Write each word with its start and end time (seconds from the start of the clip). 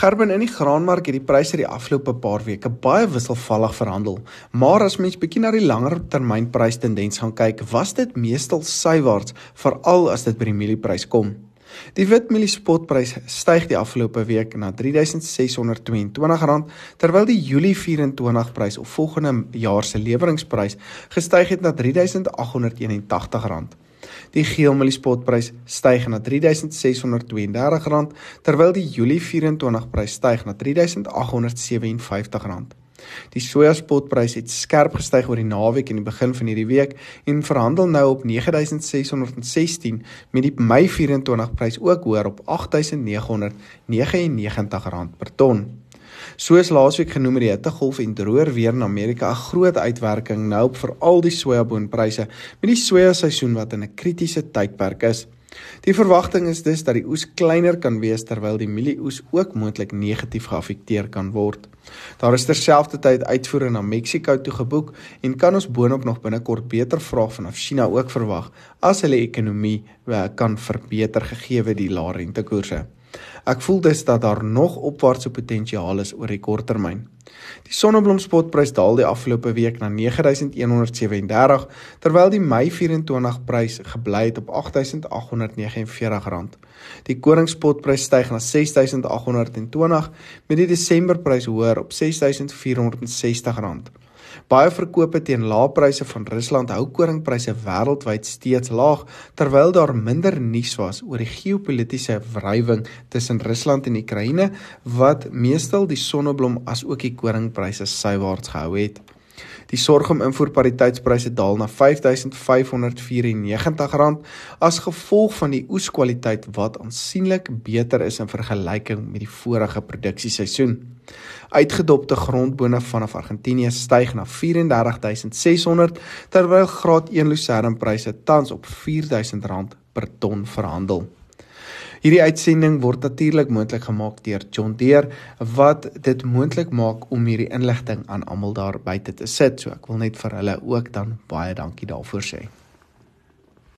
Gerben 0.00 0.30
in 0.32 0.40
die 0.40 0.48
graanmark 0.48 1.10
het 1.10 1.18
die 1.18 1.26
pryse 1.28 1.58
die 1.60 1.66
afgelope 1.68 2.14
paar 2.22 2.40
weke 2.46 2.70
baie 2.72 3.04
wisselvallig 3.12 3.74
verhandel, 3.76 4.14
maar 4.56 4.80
as 4.86 4.96
mens 4.96 5.18
bietjie 5.20 5.42
na 5.44 5.50
die 5.52 5.60
langer 5.60 5.98
termyn 6.08 6.46
prystendens 6.54 7.20
gaan 7.20 7.34
kyk, 7.36 7.60
was 7.68 7.92
dit 7.98 8.14
meestal 8.16 8.64
sywaarts, 8.64 9.36
veral 9.60 10.08
as 10.08 10.24
dit 10.24 10.38
by 10.40 10.48
die 10.48 10.56
mielieprys 10.56 11.04
kom. 11.04 11.34
Die 12.00 12.08
witmielie 12.08 12.48
spotprys 12.48 13.12
styg 13.28 13.68
die 13.68 13.76
afgelope 13.76 14.24
week 14.30 14.56
na 14.56 14.72
R3622 14.72 16.16
terwyl 17.04 17.28
die 17.28 17.36
Julie 17.36 17.76
24 17.76 18.56
prys 18.56 18.80
of 18.80 18.88
volgende 18.96 19.44
jaar 19.52 19.84
se 19.84 20.00
leweringsprys 20.00 20.80
gestyg 21.12 21.52
het 21.52 21.60
na 21.60 21.76
R3881. 21.76 23.76
Die 24.30 24.44
geelmielie 24.46 24.92
spotprys 24.94 25.48
styg 25.66 26.04
na 26.10 26.20
R3632 26.22 28.12
terwyl 28.46 28.72
die 28.76 28.84
Julie 28.86 29.18
24 29.18 29.88
prys 29.90 30.12
styg 30.20 30.44
na 30.46 30.54
R3857. 30.54 32.78
Die 33.34 33.42
sojaspotprys 33.42 34.36
het 34.38 34.46
skerp 34.52 34.94
gestyg 34.98 35.28
oor 35.30 35.40
die 35.40 35.48
naweek 35.48 35.88
en 35.90 35.96
die 35.98 36.06
begin 36.06 36.32
van 36.36 36.46
hierdie 36.52 36.70
week 36.70 36.92
en 37.30 37.38
verhandel 37.42 37.86
nou 37.90 38.06
op 38.12 38.20
9616 38.28 40.02
met 40.30 40.42
die 40.46 40.54
Mei 40.60 40.84
24 40.88 41.54
prys 41.56 41.76
ook 41.80 42.04
hoër 42.06 42.26
op 42.30 42.38
R8999 42.46 45.16
per 45.18 45.30
ton. 45.34 45.58
Soos 46.36 46.70
laasweek 46.70 47.10
genoem 47.10 47.34
het 47.34 47.44
die 47.44 47.50
hittegolf 47.50 47.98
en 47.98 48.14
droër 48.14 48.52
weer 48.52 48.72
in 48.72 48.82
Amerika 48.82 49.30
'n 49.30 49.42
groot 49.48 49.76
uitwerking 49.76 50.48
nou 50.48 50.64
op 50.64 50.76
veral 50.76 51.20
die 51.20 51.30
sojaboonpryse 51.30 52.28
met 52.60 52.70
die 52.70 52.76
soja 52.76 53.12
seisoen 53.12 53.54
wat 53.54 53.72
in 53.72 53.82
'n 53.82 53.94
kritiese 53.94 54.50
tydperk 54.50 55.02
is. 55.02 55.26
Die 55.84 55.94
verwagting 55.94 56.46
is 56.50 56.62
dus 56.62 56.84
dat 56.86 56.94
die 56.98 57.06
oes 57.06 57.24
kleiner 57.34 57.78
kan 57.78 57.98
wees 58.02 58.24
terwyl 58.28 58.58
die 58.60 58.68
mielieoes 58.68 59.20
ook 59.30 59.54
moontlik 59.54 59.92
negatief 59.92 60.46
geaffekteer 60.52 61.08
kan 61.08 61.32
word. 61.34 61.66
Daar 62.20 62.36
is 62.36 62.46
terselfdertyd 62.46 63.24
uitvoere 63.24 63.70
na 63.70 63.82
Mexiko 63.82 64.36
toe 64.40 64.54
geboek 64.60 64.92
en 65.26 65.36
kan 65.36 65.54
ons 65.58 65.70
boonop 65.78 66.04
nog 66.04 66.20
binnekort 66.20 66.68
beter 66.68 67.00
vraag 67.00 67.34
vanaf 67.38 67.58
China 67.58 67.88
ook 67.88 68.10
verwag 68.10 68.52
as 68.80 69.02
hulle 69.06 69.22
ekonomie 69.24 69.82
eh, 70.06 70.28
kan 70.34 70.58
verbeter 70.58 71.26
gegee 71.32 71.74
die 71.74 71.90
lae 71.90 72.12
rentekoerse. 72.20 72.84
Ek 73.44 73.62
voel 73.64 73.80
dus 73.80 74.04
dat 74.04 74.20
daar 74.20 74.44
nog 74.44 74.76
opwaartse 74.76 75.30
potensiaal 75.30 75.98
is 76.00 76.14
oor 76.14 76.26
die 76.30 76.40
korttermyn. 76.40 77.08
Die 77.66 77.74
sonneblomspotprys 77.74 78.72
daal 78.76 78.96
die 78.98 79.06
afgelope 79.06 79.52
week 79.56 79.78
na 79.80 79.88
9137 79.88 81.66
terwyl 82.04 82.30
die 82.32 82.40
Mei 82.42 82.70
24 82.70 83.44
prys 83.46 83.80
gebly 83.92 84.24
het 84.30 84.38
op 84.42 84.48
R8849. 84.62 86.58
Die 87.08 87.18
koringspotprys 87.20 88.02
styg 88.08 88.30
na 88.34 88.40
R6820 88.42 90.10
met 90.48 90.56
die 90.62 90.68
Desemberprys 90.74 91.46
hoër 91.50 91.78
op 91.84 91.90
R6460. 91.94 93.90
Baie 94.50 94.70
verkope 94.70 95.20
teen 95.22 95.46
lae 95.50 95.68
pryse 95.76 96.04
van 96.12 96.26
Rusland 96.30 96.72
hou 96.74 96.86
koringpryse 96.96 97.54
wêreldwyd 97.64 98.28
steeds 98.28 98.70
laag 98.70 99.06
terwyl 99.38 99.72
daar 99.76 99.94
minder 99.94 100.40
nuus 100.40 100.74
was 100.80 101.02
oor 101.02 101.22
die 101.22 101.30
geopolitiese 101.30 102.20
wrywing 102.34 102.86
tussen 103.08 103.40
Rusland 103.44 103.86
en 103.86 104.00
Oekraïne 104.02 104.50
wat 104.98 105.30
meestal 105.30 105.86
die 105.90 106.00
sonneblom 106.00 106.60
as 106.66 106.84
ook 106.84 107.06
die 107.06 107.14
koringpryse 107.14 107.86
sywaarts 107.86 108.54
gehou 108.54 108.76
het. 108.78 109.00
Die 109.70 109.78
sorghum 109.78 110.22
invoerpariteitspryse 110.26 111.30
daal 111.34 111.56
na 111.60 111.68
R5594 111.68 111.72
as 114.58 114.78
gevolg 114.86 115.32
van 115.38 115.50
die 115.54 115.66
oeskwaliteit 115.68 116.42
wat 116.56 116.78
aansienlik 116.82 117.44
beter 117.64 118.00
is 118.06 118.18
in 118.18 118.28
vergelyking 118.28 119.12
met 119.12 119.20
die 119.22 119.34
vorige 119.40 119.80
produksieseisoen. 119.80 120.72
Uitgedopte 121.50 122.16
grondbone 122.16 122.80
vanaf 122.80 123.14
Argentinië 123.18 123.70
styg 123.70 124.14
na 124.14 124.24
R34600 124.26 125.98
terwyl 126.30 126.66
graad 126.66 127.10
1 127.10 127.28
lucerne 127.28 127.76
pryse 127.76 128.14
tans 128.24 128.50
op 128.50 128.66
R4000 128.66 129.42
per 129.92 130.08
ton 130.18 130.46
verhandel. 130.46 131.19
Hierdie 132.00 132.22
uitsending 132.24 132.78
word 132.80 133.02
natuurlik 133.04 133.50
moontlik 133.52 133.82
gemaak 133.84 134.22
deur 134.24 134.46
John 134.56 134.72
Deere 134.80 135.10
wat 135.56 135.88
dit 136.06 136.22
moontlik 136.24 136.70
maak 136.72 137.04
om 137.12 137.26
hierdie 137.28 137.50
inligting 137.52 138.06
aan 138.08 138.24
almal 138.24 138.56
daar 138.56 138.78
buite 138.80 139.12
te 139.18 139.28
sit. 139.28 139.60
So 139.60 139.74
ek 139.74 139.90
wil 139.90 140.00
net 140.06 140.16
vir 140.16 140.38
hulle 140.38 140.56
ook 140.64 140.88
dan 140.96 141.18
baie 141.28 141.52
dankie 141.54 141.90
daarvoor 141.92 142.24
sê. 142.24 142.40